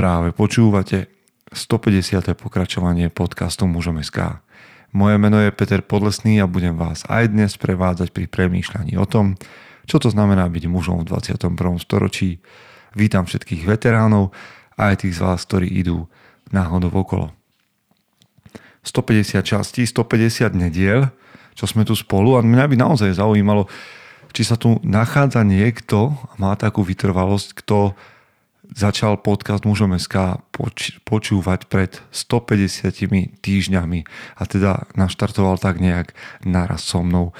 Práve 0.00 0.32
počúvate 0.32 1.12
150. 1.52 2.32
pokračovanie 2.32 3.12
podcastu 3.12 3.68
Mužom 3.68 4.00
SK. 4.00 4.40
Moje 4.96 5.20
meno 5.20 5.36
je 5.44 5.52
Peter 5.52 5.84
Podlesný 5.84 6.40
a 6.40 6.48
budem 6.48 6.72
vás 6.72 7.04
aj 7.04 7.28
dnes 7.28 7.60
prevádzať 7.60 8.08
pri 8.08 8.24
premýšľaní 8.24 8.96
o 8.96 9.04
tom, 9.04 9.36
čo 9.84 10.00
to 10.00 10.08
znamená 10.08 10.48
byť 10.48 10.64
mužom 10.72 11.04
v 11.04 11.12
21. 11.12 11.52
storočí. 11.84 12.40
Vítam 12.96 13.28
všetkých 13.28 13.68
veteránov 13.68 14.32
a 14.80 14.88
aj 14.88 15.04
tých 15.04 15.20
z 15.20 15.20
vás, 15.20 15.44
ktorí 15.44 15.68
idú 15.68 16.08
náhodou 16.48 16.96
okolo. 16.96 17.36
150 18.80 19.44
častí, 19.44 19.84
150 19.84 20.56
nediel, 20.56 21.12
čo 21.52 21.68
sme 21.68 21.84
tu 21.84 21.92
spolu 21.92 22.40
a 22.40 22.40
mňa 22.40 22.64
by 22.72 22.76
naozaj 22.88 23.20
zaujímalo, 23.20 23.68
či 24.32 24.48
sa 24.48 24.56
tu 24.56 24.80
nachádza 24.80 25.44
niekto, 25.44 26.16
má 26.40 26.56
takú 26.56 26.80
vytrvalosť, 26.88 27.52
kto 27.52 27.92
začal 28.74 29.18
podcast 29.18 29.66
Mužom 29.66 29.96
SK 29.98 30.42
poč- 30.54 30.98
počúvať 31.02 31.66
pred 31.66 31.92
150 32.14 33.40
týždňami 33.42 34.00
a 34.38 34.42
teda 34.46 34.86
naštartoval 34.94 35.58
tak 35.58 35.82
nejak 35.82 36.14
naraz 36.46 36.86
so 36.86 37.02
mnou. 37.02 37.34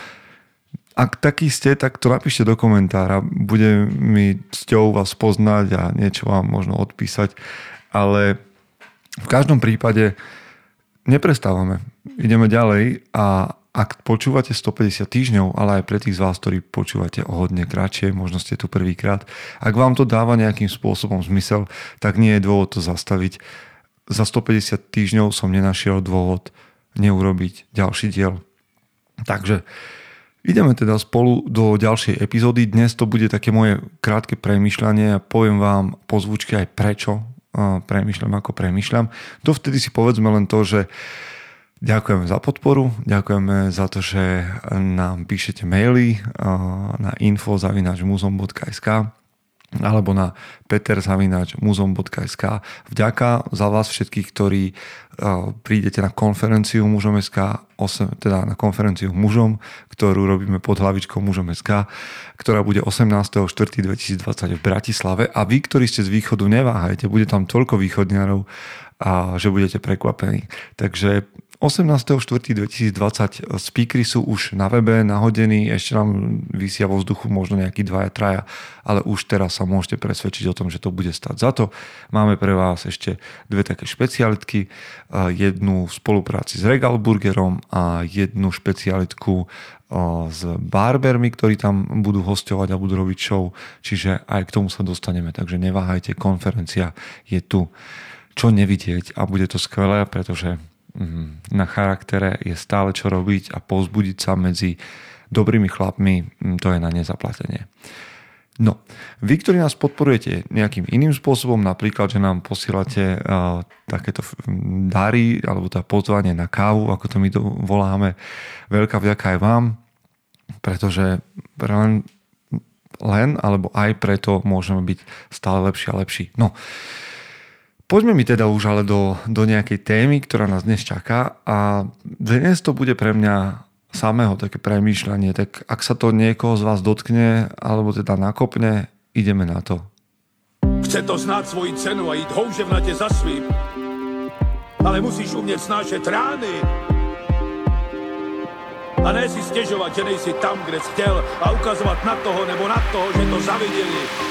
Ak 0.98 1.16
taký 1.22 1.48
ste, 1.48 1.78
tak 1.78 1.96
to 1.96 2.10
napíšte 2.10 2.44
do 2.44 2.58
komentára. 2.58 3.22
Bude 3.22 3.88
mi 3.88 4.42
cťou 4.50 4.92
vás 4.92 5.14
poznať 5.16 5.66
a 5.72 5.82
niečo 5.94 6.28
vám 6.28 6.44
možno 6.50 6.76
odpísať. 6.76 7.32
Ale 7.94 8.36
v 9.16 9.26
každom 9.30 9.62
prípade 9.62 10.18
neprestávame. 11.08 11.80
Ideme 12.20 12.50
ďalej 12.50 13.06
a 13.16 13.54
ak 13.70 14.02
počúvate 14.02 14.50
150 14.50 15.06
týždňov, 15.06 15.54
ale 15.54 15.80
aj 15.80 15.84
pre 15.86 16.02
tých 16.02 16.18
z 16.18 16.22
vás, 16.26 16.42
ktorí 16.42 16.58
počúvate 16.58 17.22
o 17.22 17.38
hodne 17.38 17.70
kratšie, 17.70 18.10
možno 18.10 18.42
ste 18.42 18.58
tu 18.58 18.66
prvýkrát, 18.66 19.22
ak 19.62 19.74
vám 19.78 19.94
to 19.94 20.02
dáva 20.02 20.34
nejakým 20.34 20.66
spôsobom 20.66 21.22
zmysel, 21.22 21.70
tak 22.02 22.18
nie 22.18 22.34
je 22.34 22.44
dôvod 22.44 22.74
to 22.74 22.80
zastaviť. 22.82 23.38
Za 24.10 24.26
150 24.26 24.90
týždňov 24.90 25.30
som 25.30 25.54
nenašiel 25.54 26.02
dôvod 26.02 26.50
neurobiť 26.98 27.70
ďalší 27.70 28.10
diel. 28.10 28.42
Takže 29.22 29.62
ideme 30.42 30.74
teda 30.74 30.98
spolu 30.98 31.46
do 31.46 31.78
ďalšej 31.78 32.18
epizódy. 32.18 32.66
Dnes 32.66 32.98
to 32.98 33.06
bude 33.06 33.30
také 33.30 33.54
moje 33.54 33.78
krátke 34.02 34.34
premyšľanie 34.34 35.14
a 35.14 35.22
poviem 35.22 35.62
vám 35.62 35.94
po 36.10 36.18
zvučke 36.18 36.58
aj 36.58 36.74
prečo 36.74 37.22
premyšľam 37.86 38.38
ako 38.38 38.50
premyšľam. 38.54 39.10
Dovtedy 39.42 39.82
si 39.82 39.90
povedzme 39.90 40.30
len 40.30 40.46
to, 40.46 40.62
že 40.62 40.80
Ďakujeme 41.80 42.28
za 42.28 42.36
podporu, 42.44 42.92
ďakujeme 43.08 43.72
za 43.72 43.88
to, 43.88 44.04
že 44.04 44.44
nám 44.76 45.24
píšete 45.24 45.64
maily 45.64 46.20
na 47.00 47.16
info.muzom.sk 47.16 48.86
alebo 49.80 50.10
na 50.12 50.34
peterzavinačmuzom.sk. 50.68 52.44
Vďaka 52.90 53.48
za 53.54 53.66
vás 53.72 53.88
všetkých, 53.88 54.26
ktorí 54.28 54.76
prídete 55.64 56.04
na 56.04 56.12
konferenciu 56.12 56.84
mužom.sk, 56.84 57.38
teda 58.20 58.44
na 58.44 58.60
konferenciu 58.60 59.16
mužom, 59.16 59.56
ktorú 59.88 60.28
robíme 60.28 60.60
pod 60.60 60.84
hlavičkou 60.84 61.22
mužom.sk, 61.24 61.88
ktorá 62.36 62.60
bude 62.60 62.84
18.4.2020 62.84 64.58
v 64.58 64.60
Bratislave 64.60 65.32
a 65.32 65.48
vy, 65.48 65.64
ktorí 65.64 65.88
ste 65.88 66.04
z 66.04 66.12
východu, 66.12 66.44
neváhajte, 66.44 67.08
bude 67.08 67.24
tam 67.24 67.48
toľko 67.48 67.80
východňarov 67.80 68.44
a 69.00 69.40
že 69.40 69.48
budete 69.48 69.80
prekvapení. 69.80 70.44
Takže 70.76 71.24
18.4.2020 71.60 73.44
speakery 73.60 74.00
sú 74.00 74.24
už 74.24 74.56
na 74.56 74.72
webe 74.72 75.04
nahodení, 75.04 75.68
ešte 75.68 75.92
nám 75.92 76.40
vysia 76.48 76.88
vo 76.88 76.96
vzduchu 76.96 77.28
možno 77.28 77.60
nejaký 77.60 77.84
dvaja, 77.84 78.08
traja, 78.08 78.42
ale 78.80 79.04
už 79.04 79.28
teraz 79.28 79.60
sa 79.60 79.68
môžete 79.68 80.00
presvedčiť 80.00 80.48
o 80.48 80.56
tom, 80.56 80.72
že 80.72 80.80
to 80.80 80.88
bude 80.88 81.12
stať 81.12 81.36
za 81.36 81.52
to. 81.52 81.68
Máme 82.16 82.40
pre 82.40 82.56
vás 82.56 82.88
ešte 82.88 83.20
dve 83.52 83.60
také 83.60 83.84
špecialitky, 83.84 84.72
jednu 85.12 85.84
v 85.84 85.92
spolupráci 85.92 86.56
s 86.56 86.64
Regalburgerom 86.64 87.60
a 87.68 88.08
jednu 88.08 88.48
špecialitku 88.56 89.44
s 90.32 90.40
barbermi, 90.64 91.28
ktorí 91.28 91.60
tam 91.60 92.00
budú 92.00 92.24
hostovať 92.24 92.72
a 92.72 92.80
budú 92.80 93.04
robiť 93.04 93.18
show, 93.20 93.52
čiže 93.84 94.24
aj 94.24 94.48
k 94.48 94.54
tomu 94.56 94.72
sa 94.72 94.80
dostaneme, 94.80 95.28
takže 95.28 95.60
neváhajte, 95.60 96.16
konferencia 96.16 96.96
je 97.28 97.44
tu 97.44 97.68
čo 98.32 98.48
nevidieť 98.48 99.12
a 99.20 99.28
bude 99.28 99.44
to 99.44 99.60
skvelé, 99.60 100.08
pretože 100.08 100.56
na 101.50 101.66
charaktere 101.66 102.38
je 102.42 102.54
stále 102.58 102.90
čo 102.90 103.06
robiť 103.12 103.54
a 103.54 103.62
povzbudiť 103.62 104.16
sa 104.18 104.34
medzi 104.34 104.74
dobrými 105.30 105.70
chlapmi, 105.70 106.26
mm, 106.26 106.56
to 106.58 106.74
je 106.74 106.78
na 106.82 106.90
nezaplatenie. 106.90 107.70
No, 108.60 108.84
vy, 109.24 109.40
ktorí 109.40 109.56
nás 109.56 109.72
podporujete 109.72 110.44
nejakým 110.52 110.84
iným 110.92 111.16
spôsobom, 111.16 111.56
napríklad, 111.64 112.12
že 112.12 112.20
nám 112.20 112.44
posielate 112.44 113.16
uh, 113.16 113.64
takéto 113.88 114.20
dary 114.92 115.40
alebo 115.40 115.72
tá 115.72 115.80
pozvanie 115.80 116.36
na 116.36 116.44
kávu, 116.44 116.92
ako 116.92 117.04
to 117.08 117.16
my 117.16 117.28
to 117.32 117.40
voláme, 117.40 118.20
veľká 118.68 119.00
vďaka 119.00 119.24
aj 119.32 119.38
vám, 119.40 119.64
pretože 120.60 121.24
len, 121.56 122.04
len 123.00 123.40
alebo 123.40 123.72
aj 123.72 123.96
preto 123.96 124.44
môžeme 124.44 124.84
byť 124.84 124.98
stále 125.32 125.64
lepší 125.64 125.86
a 125.88 125.96
lepší. 125.96 126.24
No, 126.36 126.52
uh, 126.52 127.09
Poďme 127.90 128.14
mi 128.14 128.22
teda 128.22 128.46
už 128.46 128.70
ale 128.70 128.82
do, 128.86 129.18
do 129.26 129.42
nejakej 129.42 129.82
témy, 129.82 130.22
ktorá 130.22 130.46
nás 130.46 130.62
dnes 130.62 130.86
čaká 130.86 131.42
a 131.42 131.90
dnes 132.06 132.62
to 132.62 132.70
bude 132.70 132.94
pre 132.94 133.10
mňa 133.10 133.66
samého 133.90 134.38
také 134.38 134.62
premýšľanie, 134.62 135.34
tak 135.34 135.66
ak 135.66 135.82
sa 135.82 135.98
to 135.98 136.14
niekoho 136.14 136.54
z 136.54 136.62
vás 136.62 136.86
dotkne 136.86 137.50
alebo 137.58 137.90
teda 137.90 138.14
nakopne, 138.14 138.86
ideme 139.10 139.42
na 139.42 139.58
to. 139.58 139.82
Chce 140.86 141.02
to 141.02 141.18
znáť 141.18 141.50
svoji 141.50 141.74
cenu 141.74 142.06
a 142.06 142.14
ísť 142.14 142.30
houževnate 142.30 142.94
za 142.94 143.10
svým, 143.10 143.50
ale 144.86 145.02
musíš 145.02 145.34
umieť 145.34 145.58
snášať 145.58 146.06
rány 146.06 146.62
a 149.02 149.08
ne 149.10 149.26
si 149.26 149.42
stiežovať, 149.42 149.90
že 149.98 150.02
nejsi 150.06 150.32
tam, 150.38 150.62
kde 150.62 150.78
si 150.78 150.94
chcel 150.94 151.18
a 151.42 151.50
ukazovať 151.58 151.98
na 152.06 152.14
toho 152.22 152.46
nebo 152.46 152.70
na 152.70 152.78
toho, 152.94 153.10
že 153.18 153.26
to 153.26 153.38
zavideli 153.42 154.30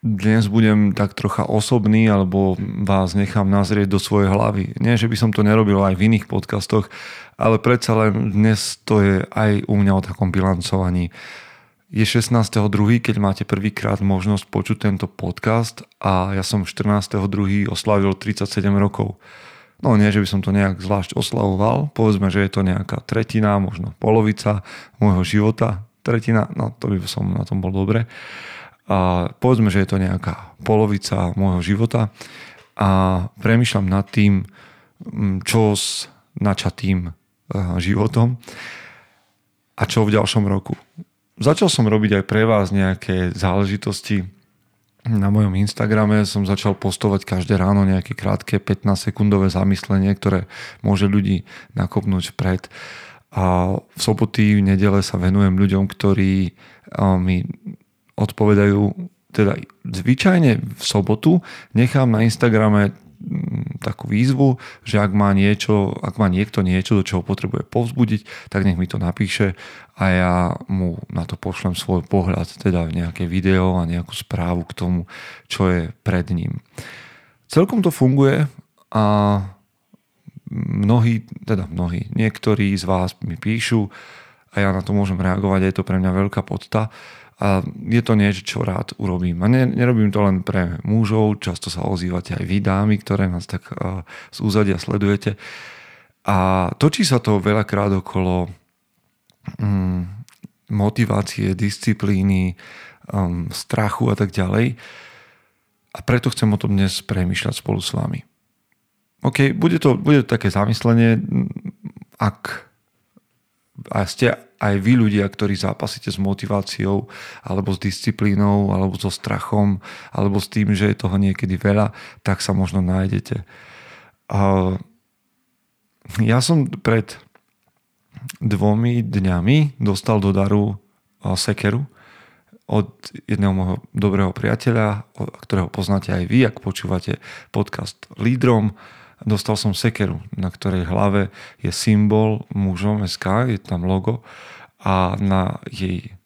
Dnes 0.00 0.48
budem 0.48 0.96
tak 0.96 1.12
trocha 1.12 1.44
osobný, 1.44 2.08
alebo 2.08 2.56
vás 2.88 3.12
nechám 3.12 3.52
nazrieť 3.52 3.84
do 3.92 4.00
svojej 4.00 4.32
hlavy. 4.32 4.72
Nie, 4.80 4.96
že 4.96 5.12
by 5.12 5.16
som 5.20 5.28
to 5.28 5.44
nerobil 5.44 5.76
aj 5.84 5.92
v 5.92 6.08
iných 6.08 6.24
podcastoch, 6.24 6.88
ale 7.36 7.60
predsa 7.60 7.92
len 7.92 8.32
dnes 8.32 8.80
to 8.88 9.04
je 9.04 9.16
aj 9.28 9.68
u 9.68 9.74
mňa 9.76 9.92
o 9.92 10.00
takom 10.00 10.32
bilancovaní. 10.32 11.12
Je 11.92 12.00
16.2., 12.00 12.64
keď 13.04 13.20
máte 13.20 13.44
prvýkrát 13.44 14.00
možnosť 14.00 14.48
počuť 14.48 14.88
tento 14.88 15.04
podcast 15.04 15.84
a 16.00 16.32
ja 16.32 16.40
som 16.48 16.64
14.2. 16.64 17.68
oslavil 17.68 18.16
37 18.16 18.48
rokov. 18.80 19.20
No 19.84 20.00
nie, 20.00 20.08
že 20.08 20.24
by 20.24 20.28
som 20.32 20.40
to 20.40 20.48
nejak 20.48 20.80
zvlášť 20.80 21.12
oslavoval, 21.12 21.92
povedzme, 21.92 22.32
že 22.32 22.48
je 22.48 22.50
to 22.56 22.64
nejaká 22.64 23.04
tretina, 23.04 23.60
možno 23.60 23.92
polovica 24.00 24.64
môjho 24.96 25.28
života, 25.28 25.84
tretina, 26.00 26.48
no 26.56 26.72
to 26.80 26.88
by 26.88 27.04
som 27.04 27.36
na 27.36 27.44
tom 27.44 27.60
bol 27.60 27.68
dobre 27.68 28.08
a 28.90 29.30
povedzme, 29.38 29.70
že 29.70 29.86
je 29.86 29.88
to 29.94 30.02
nejaká 30.02 30.58
polovica 30.66 31.30
môjho 31.38 31.62
života 31.62 32.10
a 32.74 32.88
premyšľam 33.38 33.86
nad 33.86 34.02
tým, 34.10 34.42
mm, 35.06 35.46
čo 35.46 35.78
s 35.78 36.10
načatým 36.34 37.06
eh, 37.06 37.14
životom 37.78 38.42
a 39.78 39.82
čo 39.86 40.02
v 40.02 40.18
ďalšom 40.18 40.44
roku. 40.50 40.74
Začal 41.40 41.70
som 41.72 41.88
robiť 41.88 42.20
aj 42.20 42.24
pre 42.26 42.42
vás 42.44 42.68
nejaké 42.74 43.32
záležitosti. 43.32 44.28
Na 45.08 45.32
mojom 45.32 45.56
Instagrame 45.56 46.28
som 46.28 46.44
začal 46.44 46.76
postovať 46.76 47.24
každé 47.24 47.56
ráno 47.56 47.88
nejaké 47.88 48.12
krátke 48.12 48.60
15-sekundové 48.60 49.48
zamyslenie, 49.48 50.12
ktoré 50.12 50.44
môže 50.84 51.08
ľudí 51.08 51.48
nakopnúť 51.72 52.36
vpred. 52.36 52.68
A 53.32 53.72
v 53.80 54.00
soboty, 54.02 54.60
v 54.60 54.66
nedele 54.74 55.00
sa 55.00 55.16
venujem 55.16 55.54
ľuďom, 55.54 55.86
ktorí 55.86 56.50
eh, 56.50 57.16
mi 57.16 57.46
odpovedajú, 58.20 58.92
teda 59.32 59.56
zvyčajne 59.88 60.60
v 60.60 60.82
sobotu 60.82 61.40
nechám 61.72 62.10
na 62.10 62.26
Instagrame 62.26 62.92
mm, 62.92 63.80
takú 63.80 64.10
výzvu, 64.10 64.60
že 64.84 65.00
ak 65.00 65.14
má, 65.14 65.32
niečo, 65.32 65.94
ak 66.02 66.18
má 66.20 66.28
niekto 66.28 66.60
niečo, 66.60 67.00
do 67.00 67.06
čoho 67.06 67.24
potrebuje 67.24 67.64
povzbudiť, 67.70 68.52
tak 68.52 68.66
nech 68.66 68.76
mi 68.76 68.84
to 68.84 69.00
napíše 69.00 69.54
a 69.96 70.04
ja 70.10 70.34
mu 70.68 71.00
na 71.08 71.24
to 71.24 71.40
pošlem 71.40 71.78
svoj 71.78 72.04
pohľad, 72.04 72.48
teda 72.60 72.90
nejaké 72.90 73.24
video 73.24 73.78
a 73.80 73.88
nejakú 73.88 74.12
správu 74.12 74.66
k 74.68 74.76
tomu, 74.76 75.00
čo 75.46 75.70
je 75.70 75.82
pred 76.04 76.26
ním. 76.34 76.60
Celkom 77.50 77.80
to 77.82 77.94
funguje 77.94 78.46
a 78.90 79.04
mnohí, 80.50 81.22
teda 81.46 81.70
mnohí, 81.70 82.10
niektorí 82.10 82.74
z 82.74 82.84
vás 82.84 83.14
mi 83.22 83.38
píšu 83.38 83.86
a 84.50 84.66
ja 84.66 84.74
na 84.74 84.82
to 84.82 84.90
môžem 84.90 85.18
reagovať, 85.18 85.70
je 85.70 85.74
to 85.78 85.86
pre 85.86 86.02
mňa 86.02 86.10
veľká 86.26 86.42
podsta 86.42 86.90
a 87.40 87.64
je 87.64 88.02
to 88.04 88.12
niečo, 88.20 88.44
čo 88.44 88.58
rád 88.60 88.92
urobím. 89.00 89.40
A 89.40 89.48
ne, 89.48 89.64
nerobím 89.64 90.12
to 90.12 90.20
len 90.20 90.44
pre 90.44 90.76
mužov, 90.84 91.40
často 91.40 91.72
sa 91.72 91.88
ozývate 91.88 92.36
aj 92.36 92.44
vy 92.44 92.60
dámy, 92.60 93.00
ktoré 93.00 93.32
nás 93.32 93.48
tak 93.48 93.64
uh, 93.72 94.04
z 94.28 94.38
úzadia 94.44 94.76
sledujete. 94.76 95.40
A 96.28 96.68
točí 96.76 97.00
sa 97.00 97.16
to 97.16 97.40
veľakrát 97.40 97.96
okolo 97.96 98.52
um, 99.56 100.04
motivácie, 100.68 101.56
disciplíny, 101.56 102.60
um, 103.08 103.48
strachu 103.48 104.12
a 104.12 104.14
tak 104.20 104.36
ďalej. 104.36 104.76
A 105.96 105.98
preto 106.04 106.28
chcem 106.28 106.52
o 106.52 106.60
tom 106.60 106.76
dnes 106.76 107.00
premýšľať 107.00 107.56
spolu 107.56 107.80
s 107.80 107.96
vami. 107.96 108.20
OK, 109.24 109.56
bude 109.56 109.80
to, 109.80 109.96
bude 109.96 110.28
to 110.28 110.36
také 110.36 110.52
zamyslenie, 110.52 111.24
ak 112.20 112.69
a 113.88 114.04
ste 114.04 114.36
aj 114.60 114.76
vy 114.76 114.92
ľudia, 115.00 115.24
ktorí 115.24 115.56
zápasíte 115.56 116.12
s 116.12 116.20
motiváciou, 116.20 117.08
alebo 117.40 117.72
s 117.72 117.80
disciplínou, 117.80 118.76
alebo 118.76 119.00
so 119.00 119.08
strachom, 119.08 119.80
alebo 120.12 120.36
s 120.36 120.52
tým, 120.52 120.76
že 120.76 120.92
je 120.92 121.00
toho 121.00 121.16
niekedy 121.16 121.56
veľa, 121.56 121.96
tak 122.20 122.44
sa 122.44 122.52
možno 122.52 122.84
nájdete. 122.84 123.48
Ja 126.20 126.38
som 126.44 126.68
pred 126.68 127.16
dvomi 128.44 129.00
dňami 129.00 129.80
dostal 129.80 130.20
do 130.20 130.36
daru 130.36 130.76
sekeru 131.24 131.88
od 132.68 132.92
jedného 133.26 133.56
môjho 133.56 133.76
dobrého 133.96 134.30
priateľa, 134.36 135.08
ktorého 135.42 135.72
poznáte 135.72 136.12
aj 136.12 136.28
vy, 136.28 136.46
ak 136.46 136.60
počúvate 136.60 137.16
podcast 137.48 137.96
Lídrom 138.20 138.76
dostal 139.24 139.56
som 139.56 139.76
sekeru, 139.76 140.20
na 140.36 140.48
ktorej 140.48 140.88
hlave 140.88 141.28
je 141.60 141.72
symbol 141.72 142.44
mužom 142.52 143.04
SK, 143.04 143.52
je 143.52 143.58
tam 143.60 143.84
logo 143.84 144.24
a 144.80 145.16
na 145.20 145.60
jej 145.68 146.16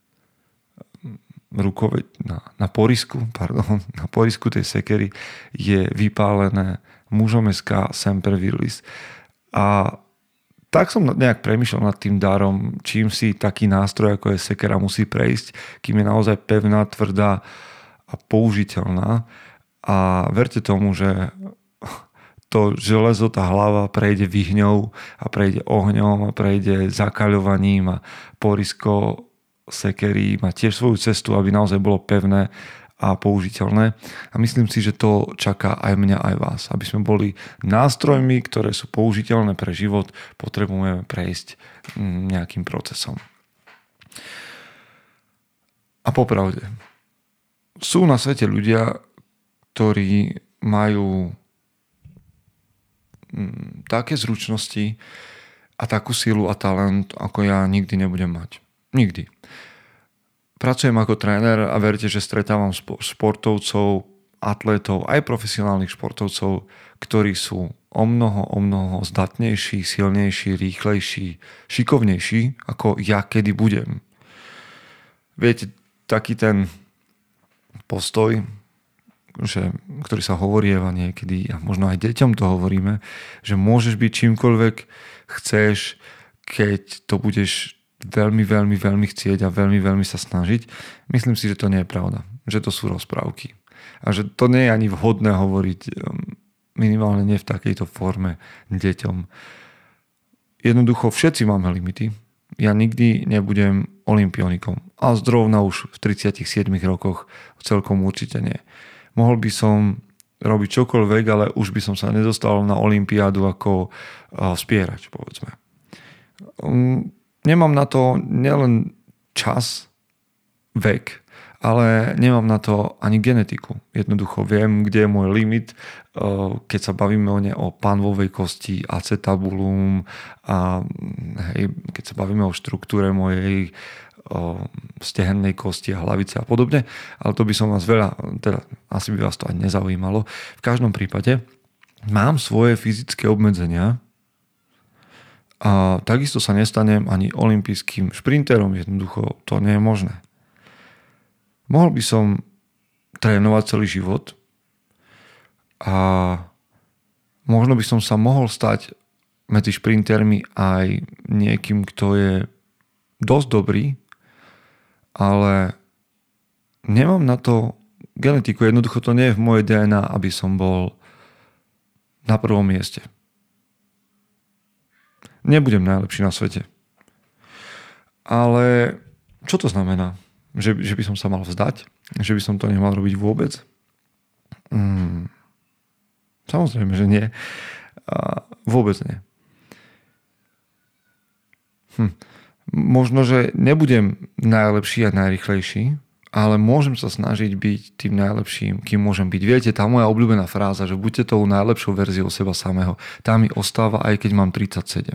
rukove, 1.55 2.07
na, 2.23 2.43
na 2.59 2.67
porisku, 2.67 3.19
pardon, 3.39 3.83
na 3.95 4.07
porisku 4.11 4.51
tej 4.51 4.67
sekery 4.67 5.11
je 5.55 5.87
vypálené 5.95 6.83
mužom 7.11 7.51
SK 7.51 7.95
Semper 7.95 8.35
Virlis. 8.35 8.83
A 9.55 9.99
tak 10.75 10.91
som 10.91 11.07
nejak 11.07 11.47
premyšľal 11.47 11.87
nad 11.87 11.97
tým 12.03 12.19
darom, 12.19 12.83
čím 12.83 13.07
si 13.07 13.31
taký 13.31 13.71
nástroj, 13.71 14.19
ako 14.19 14.35
je 14.35 14.43
sekera, 14.43 14.75
musí 14.75 15.07
prejsť, 15.07 15.79
kým 15.79 16.03
je 16.03 16.11
naozaj 16.11 16.37
pevná, 16.51 16.83
tvrdá 16.91 17.47
a 18.11 18.15
použiteľná. 18.19 19.23
A 19.87 19.97
verte 20.35 20.59
tomu, 20.59 20.91
že 20.91 21.31
to 22.49 22.79
železo, 22.79 23.29
tá 23.33 23.51
hlava 23.51 23.91
prejde 23.91 24.31
vyhňou 24.31 24.95
a 25.19 25.27
prejde 25.27 25.65
ohňom 25.67 26.31
a 26.31 26.35
prejde 26.37 26.89
zakaľovaním 26.93 27.99
a 27.99 28.03
porisko 28.39 29.27
sekerí 29.67 30.39
má 30.39 30.53
tiež 30.53 30.77
svoju 30.77 31.01
cestu, 31.01 31.35
aby 31.35 31.51
naozaj 31.51 31.81
bolo 31.81 31.99
pevné 31.99 32.53
a 32.95 33.19
použiteľné. 33.19 33.93
A 34.31 34.35
myslím 34.39 34.71
si, 34.71 34.79
že 34.79 34.95
to 34.95 35.35
čaká 35.35 35.75
aj 35.83 35.99
mňa, 35.99 36.19
aj 36.21 36.35
vás. 36.39 36.63
Aby 36.71 36.85
sme 36.87 37.01
boli 37.03 37.35
nástrojmi, 37.67 38.39
ktoré 38.47 38.71
sú 38.71 38.87
použiteľné 38.87 39.59
pre 39.59 39.75
život, 39.75 40.15
potrebujeme 40.39 41.03
prejsť 41.05 41.59
nejakým 42.01 42.63
procesom. 42.63 43.19
A 46.05 46.09
popravde, 46.13 46.65
sú 47.83 48.07
na 48.07 48.21
svete 48.21 48.47
ľudia, 48.47 49.03
ktorí 49.75 50.39
majú 50.63 51.35
také 53.91 54.15
zručnosti 54.15 54.97
a 55.75 55.85
takú 55.91 56.15
silu 56.15 56.47
a 56.47 56.55
talent, 56.55 57.13
ako 57.19 57.43
ja 57.43 57.67
nikdy 57.67 57.99
nebudem 57.99 58.31
mať. 58.31 58.63
Nikdy. 58.95 59.27
Pracujem 60.59 60.97
ako 60.97 61.19
tréner 61.19 61.67
a 61.67 61.77
verte, 61.83 62.07
že 62.07 62.23
stretávam 62.23 62.71
športovcov, 63.03 64.07
atletov, 64.39 65.05
aj 65.11 65.27
profesionálnych 65.27 65.93
športovcov, 65.93 66.65
ktorí 67.03 67.35
sú 67.35 67.75
o 67.95 68.05
mnoho, 68.07 68.49
o 68.55 68.59
mnoho 68.63 69.03
zdatnejší, 69.03 69.83
silnejší, 69.83 70.55
rýchlejší, 70.59 71.39
šikovnejší, 71.69 72.65
ako 72.71 72.99
ja 73.03 73.23
kedy 73.27 73.53
budem. 73.55 74.03
Viete, 75.35 75.75
taký 76.07 76.39
ten 76.39 76.71
postoj, 77.91 78.43
že, 79.43 79.75
ktorý 80.07 80.23
sa 80.23 80.39
hovorieva 80.39 80.95
niekedy 80.95 81.51
a 81.51 81.59
možno 81.59 81.91
aj 81.91 81.99
deťom 81.99 82.39
to 82.39 82.45
hovoríme, 82.47 83.03
že 83.43 83.59
môžeš 83.59 83.99
byť 83.99 84.11
čímkoľvek 84.15 84.77
chceš, 85.27 85.99
keď 86.47 87.09
to 87.11 87.19
budeš 87.19 87.75
veľmi, 88.05 88.45
veľmi, 88.47 88.77
veľmi 88.79 89.07
chcieť 89.11 89.43
a 89.43 89.51
veľmi, 89.51 89.81
veľmi 89.83 90.07
sa 90.07 90.21
snažiť. 90.21 90.69
Myslím 91.11 91.35
si, 91.35 91.51
že 91.51 91.59
to 91.59 91.73
nie 91.73 91.83
je 91.83 91.89
pravda. 91.89 92.23
Že 92.47 92.69
to 92.69 92.71
sú 92.71 92.85
rozprávky. 92.93 93.57
A 94.05 94.13
že 94.13 94.29
to 94.29 94.47
nie 94.47 94.69
je 94.69 94.75
ani 94.75 94.87
vhodné 94.93 95.33
hovoriť 95.33 95.81
um, 95.97 96.37
minimálne 96.77 97.25
nie 97.25 97.41
v 97.41 97.49
takejto 97.49 97.89
forme 97.89 98.37
deťom. 98.69 99.25
Jednoducho 100.63 101.09
všetci 101.09 101.49
máme 101.49 101.73
limity. 101.73 102.13
Ja 102.61 102.77
nikdy 102.77 103.27
nebudem 103.27 103.89
olimpionikom. 104.05 104.85
A 105.01 105.17
zrovna 105.17 105.65
už 105.65 105.91
v 105.91 105.97
37 105.99 106.69
rokoch 106.85 107.27
celkom 107.65 108.05
určite 108.05 108.45
nie 108.45 108.61
mohol 109.15 109.39
by 109.39 109.51
som 109.51 109.99
robiť 110.45 110.71
čokoľvek, 110.83 111.25
ale 111.31 111.45
už 111.57 111.73
by 111.73 111.81
som 111.81 111.95
sa 111.97 112.13
nedostal 112.13 112.61
na 112.67 112.77
olympiádu 112.77 113.49
ako 113.49 113.89
spierač, 114.59 115.09
povedzme. 115.09 115.57
Um, 116.61 117.15
nemám 117.49 117.73
na 117.73 117.89
to 117.89 118.21
nielen 118.21 118.93
čas, 119.33 119.89
vek, 120.75 121.23
ale 121.65 122.13
nemám 122.21 122.45
na 122.45 122.59
to 122.61 122.99
ani 123.01 123.23
genetiku. 123.23 123.81
Jednoducho 123.97 124.45
viem, 124.45 124.85
kde 124.85 125.07
je 125.07 125.09
môj 125.09 125.33
limit, 125.33 125.73
keď 126.69 126.81
sa 126.83 126.93
bavíme 126.93 127.31
o 127.31 127.39
ne 127.41 127.55
o 127.57 127.73
panvovej 127.73 128.29
kosti, 128.29 128.85
acetabulum 128.85 130.05
a 130.45 130.85
hej, 131.55 131.73
keď 131.95 132.05
sa 132.05 132.15
bavíme 132.21 132.45
o 132.45 132.53
štruktúre 132.53 133.17
mojej 133.17 133.73
stehennej 135.05 135.53
kosti 135.53 135.93
a 135.93 136.01
hlavice 136.01 136.41
a 136.41 136.45
podobne, 136.49 136.89
ale 137.21 137.33
to 137.37 137.45
by 137.45 137.53
som 137.53 137.69
vás 137.69 137.85
veľa, 137.85 138.17
teda 138.41 138.65
asi 138.89 139.13
by 139.13 139.29
vás 139.29 139.37
to 139.37 139.45
aj 139.45 139.57
nezaujímalo. 139.57 140.25
V 140.59 140.63
každom 140.65 140.97
prípade 140.97 141.45
mám 142.09 142.41
svoje 142.41 142.81
fyzické 142.81 143.29
obmedzenia 143.29 144.01
a 145.61 146.01
takisto 146.09 146.41
sa 146.41 146.57
nestanem 146.57 147.05
ani 147.09 147.33
olympijským 147.37 148.17
šprinterom, 148.17 148.73
jednoducho 148.77 149.41
to 149.45 149.61
nie 149.61 149.77
je 149.77 149.83
možné. 149.83 150.15
Mohol 151.69 151.97
by 151.97 152.03
som 152.05 152.25
trénovať 153.21 153.77
celý 153.77 153.87
život 153.89 154.37
a 155.85 155.97
možno 157.45 157.77
by 157.77 157.85
som 157.85 158.01
sa 158.01 158.17
mohol 158.17 158.49
stať 158.49 158.97
medzi 159.49 159.77
šprintermi 159.77 160.45
aj 160.57 161.05
niekým, 161.29 161.85
kto 161.85 162.07
je 162.17 162.33
dosť 163.21 163.49
dobrý 163.49 163.85
ale 165.15 165.79
nemám 166.83 167.23
na 167.23 167.39
to 167.39 167.79
genetiku. 168.19 168.67
Jednoducho 168.67 169.01
to 169.01 169.15
nie 169.15 169.31
je 169.31 169.37
v 169.39 169.45
mojej 169.45 169.65
DNA, 169.65 170.03
aby 170.11 170.29
som 170.29 170.59
bol 170.59 170.99
na 172.27 172.37
prvom 172.37 172.67
mieste. 172.67 173.01
Nebudem 175.47 175.87
najlepší 175.87 176.27
na 176.27 176.35
svete. 176.35 176.67
Ale 178.25 178.97
čo 179.45 179.61
to 179.61 179.69
znamená? 179.69 180.17
Že, 180.57 180.81
že 180.81 180.95
by 180.97 181.03
som 181.05 181.17
sa 181.19 181.29
mal 181.29 181.45
vzdať? 181.45 181.85
Že 182.19 182.33
by 182.39 182.43
som 182.43 182.57
to 182.57 182.67
nemal 182.67 182.97
robiť 182.97 183.15
vôbec? 183.15 183.61
Hmm. 184.73 185.29
Samozrejme, 186.49 186.97
že 186.97 187.07
nie. 187.07 187.25
A 188.09 188.43
vôbec 188.65 188.97
nie. 189.05 189.17
Hm 192.01 192.34
možno, 192.75 193.23
že 193.23 193.55
nebudem 193.55 194.19
najlepší 194.43 195.07
a 195.09 195.15
najrychlejší, 195.15 195.97
ale 196.35 196.59
môžem 196.59 196.99
sa 196.99 197.07
snažiť 197.07 197.55
byť 197.55 197.81
tým 197.95 198.19
najlepším, 198.19 198.83
kým 198.83 198.99
môžem 198.99 199.31
byť. 199.31 199.43
Viete, 199.47 199.71
tá 199.71 199.87
moja 199.87 200.11
obľúbená 200.11 200.51
fráza, 200.51 200.83
že 200.83 200.99
buďte 200.99 201.31
tou 201.31 201.47
najlepšou 201.47 201.95
verziou 201.95 202.27
seba 202.27 202.51
samého, 202.51 202.99
tá 203.23 203.39
mi 203.39 203.47
ostáva 203.55 204.03
aj 204.03 204.27
keď 204.27 204.31
mám 204.35 204.51
37. 204.51 205.15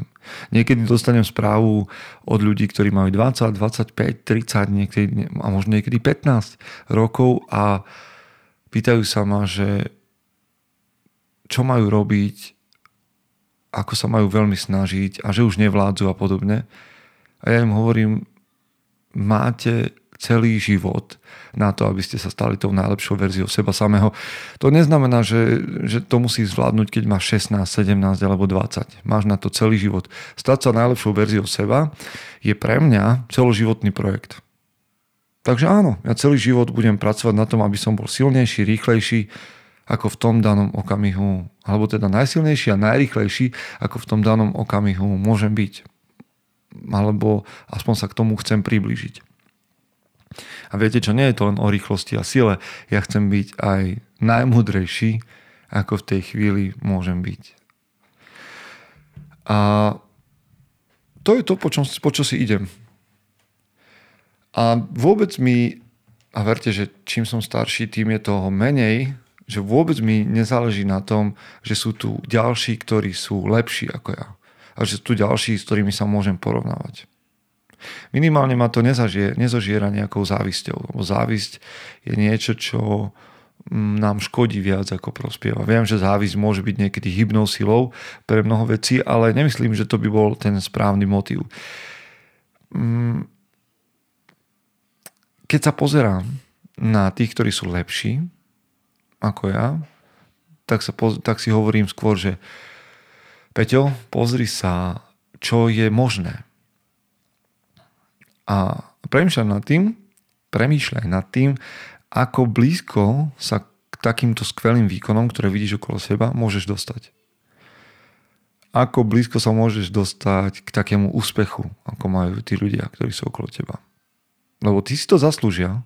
Niekedy 0.55 0.87
dostanem 0.87 1.27
správu 1.27 1.91
od 2.23 2.39
ľudí, 2.39 2.71
ktorí 2.71 2.95
majú 2.95 3.11
20, 3.11 3.51
25, 3.51 3.91
30, 4.23 4.71
niekedy, 4.71 5.27
a 5.43 5.47
možno 5.51 5.75
niekedy 5.75 5.99
15 5.99 6.55
rokov 6.87 7.43
a 7.51 7.83
pýtajú 8.71 9.03
sa 9.03 9.27
ma, 9.27 9.43
že 9.43 9.91
čo 11.51 11.67
majú 11.67 11.91
robiť, 11.91 12.55
ako 13.75 13.93
sa 13.93 14.07
majú 14.07 14.31
veľmi 14.31 14.55
snažiť 14.55 15.19
a 15.27 15.35
že 15.35 15.43
už 15.43 15.59
nevládzu 15.59 16.07
a 16.07 16.15
podobne. 16.15 16.63
A 17.43 17.55
ja 17.55 17.63
im 17.63 17.71
hovorím, 17.71 18.27
máte 19.15 19.95
celý 20.19 20.59
život 20.59 21.15
na 21.55 21.71
to, 21.71 21.87
aby 21.87 22.03
ste 22.03 22.19
sa 22.19 22.27
stali 22.27 22.59
tou 22.59 22.75
najlepšou 22.75 23.15
verziou 23.15 23.47
seba 23.47 23.71
samého. 23.71 24.11
To 24.59 24.67
neznamená, 24.67 25.23
že, 25.23 25.63
že 25.87 26.03
to 26.03 26.19
musí 26.19 26.43
zvládnuť, 26.43 26.91
keď 26.91 27.03
máš 27.07 27.39
16, 27.47 27.63
17 27.63 28.19
alebo 28.27 28.43
20. 28.43 29.07
Máš 29.07 29.23
na 29.23 29.39
to 29.39 29.47
celý 29.47 29.79
život. 29.79 30.11
Stať 30.35 30.69
sa 30.69 30.71
najlepšou 30.75 31.15
verziou 31.15 31.47
seba 31.47 31.95
je 32.43 32.51
pre 32.51 32.83
mňa 32.83 33.31
celoživotný 33.31 33.95
projekt. 33.95 34.43
Takže 35.47 35.71
áno, 35.71 35.95
ja 36.03 36.13
celý 36.19 36.35
život 36.35 36.67
budem 36.75 36.99
pracovať 36.99 37.33
na 37.33 37.47
tom, 37.47 37.63
aby 37.63 37.79
som 37.79 37.95
bol 37.95 38.11
silnejší, 38.11 38.67
rýchlejší, 38.67 39.31
ako 39.89 40.11
v 40.13 40.19
tom 40.19 40.35
danom 40.43 40.69
okamihu, 40.75 41.47
alebo 41.65 41.89
teda 41.89 42.11
najsilnejší 42.11 42.75
a 42.75 42.77
najrychlejší, 42.77 43.55
ako 43.81 44.03
v 44.03 44.05
tom 44.05 44.19
danom 44.21 44.53
okamihu 44.53 45.17
môžem 45.17 45.55
byť. 45.55 45.87
Alebo 46.87 47.43
aspoň 47.67 47.95
sa 47.95 48.07
k 48.07 48.17
tomu 48.17 48.39
chcem 48.39 48.63
priblížiť. 48.63 49.25
A 50.69 50.77
viete 50.77 51.01
čo, 51.01 51.11
nie 51.11 51.27
je 51.29 51.37
to 51.41 51.49
len 51.49 51.57
o 51.57 51.67
rýchlosti 51.67 52.15
a 52.15 52.23
sile. 52.23 52.61
Ja 52.93 53.01
chcem 53.01 53.27
byť 53.33 53.57
aj 53.57 53.83
najmudrejší, 54.21 55.25
ako 55.73 56.01
v 56.01 56.07
tej 56.07 56.21
chvíli 56.33 56.63
môžem 56.81 57.25
byť. 57.25 57.43
A 59.49 59.57
to 61.25 61.33
je 61.33 61.43
to, 61.43 61.57
po, 61.57 61.73
čom, 61.73 61.83
po 61.85 62.09
čo 62.13 62.21
si 62.21 62.37
idem. 62.37 62.69
A 64.53 64.77
vôbec 64.93 65.37
mi, 65.41 65.81
a 66.33 66.45
verte, 66.45 66.69
že 66.69 66.93
čím 67.05 67.25
som 67.25 67.41
starší, 67.41 67.89
tým 67.89 68.13
je 68.13 68.29
toho 68.29 68.49
menej, 68.53 69.13
že 69.49 69.65
vôbec 69.65 69.97
mi 69.97 70.21
nezáleží 70.21 70.85
na 70.85 71.01
tom, 71.01 71.33
že 71.65 71.73
sú 71.73 71.97
tu 71.97 72.21
ďalší, 72.29 72.77
ktorí 72.77 73.17
sú 73.17 73.49
lepší 73.49 73.89
ako 73.89 74.09
ja. 74.13 74.27
A 74.79 74.87
že 74.87 74.95
sú 74.95 75.11
tu 75.11 75.13
ďalší, 75.19 75.59
s 75.59 75.67
ktorými 75.67 75.91
sa 75.91 76.07
môžem 76.07 76.39
porovnávať. 76.39 77.03
Minimálne 78.11 78.55
ma 78.55 78.71
to 78.71 78.83
nezažie, 78.83 79.35
nezožiera 79.35 79.91
nejakou 79.91 80.23
závisťou. 80.23 80.91
Lebo 80.91 81.01
závisť 81.03 81.59
je 82.07 82.13
niečo, 82.15 82.55
čo 82.55 83.11
mm, 83.71 83.99
nám 83.99 84.23
škodí 84.23 84.59
viac 84.63 84.87
ako 84.91 85.11
prospieva. 85.11 85.67
Viem, 85.67 85.83
že 85.83 85.99
závisť 85.99 86.35
môže 86.39 86.63
byť 86.63 86.75
niekedy 86.75 87.07
hybnou 87.11 87.47
silou 87.47 87.91
pre 88.27 88.43
mnoho 88.43 88.67
vecí, 88.67 88.99
ale 89.03 89.35
nemyslím, 89.35 89.75
že 89.75 89.87
to 89.87 89.99
by 89.99 90.07
bol 90.11 90.35
ten 90.35 90.55
správny 90.59 91.07
motív. 91.07 91.47
Mm, 92.71 93.27
keď 95.49 95.71
sa 95.71 95.73
pozerám 95.73 96.23
na 96.79 97.11
tých, 97.11 97.35
ktorí 97.35 97.51
sú 97.51 97.67
lepší 97.67 98.23
ako 99.19 99.51
ja, 99.51 99.67
tak, 100.63 100.79
sa, 100.85 100.93
tak 101.19 101.43
si 101.43 101.51
hovorím 101.51 101.89
skôr, 101.89 102.15
že 102.15 102.39
Peťo, 103.59 103.91
pozri 104.07 104.47
sa, 104.47 105.03
čo 105.43 105.67
je 105.67 105.91
možné 105.91 106.47
a 108.49 108.81
premýšľaj 109.05 109.47
nad 109.47 109.61
tým, 109.61 109.93
premýšľaj 110.49 111.05
nad 111.05 111.25
tým, 111.29 111.53
ako 112.09 112.49
blízko 112.49 113.29
sa 113.37 113.61
k 113.61 113.95
takýmto 114.01 114.41
skvelým 114.41 114.89
výkonom, 114.89 115.29
ktoré 115.29 115.53
vidíš 115.53 115.77
okolo 115.77 116.01
seba, 116.01 116.33
môžeš 116.33 116.65
dostať. 116.65 117.13
Ako 118.73 119.05
blízko 119.05 119.37
sa 119.37 119.53
môžeš 119.53 119.93
dostať 119.93 120.65
k 120.65 120.69
takému 120.73 121.13
úspechu, 121.13 121.69
ako 121.85 122.05
majú 122.09 122.41
tí 122.41 122.57
ľudia, 122.57 122.89
ktorí 122.89 123.13
sú 123.13 123.29
okolo 123.29 123.49
teba. 123.49 123.77
Lebo 124.65 124.81
ty 124.81 124.97
si 124.97 125.05
to 125.05 125.21
zaslúžia. 125.21 125.85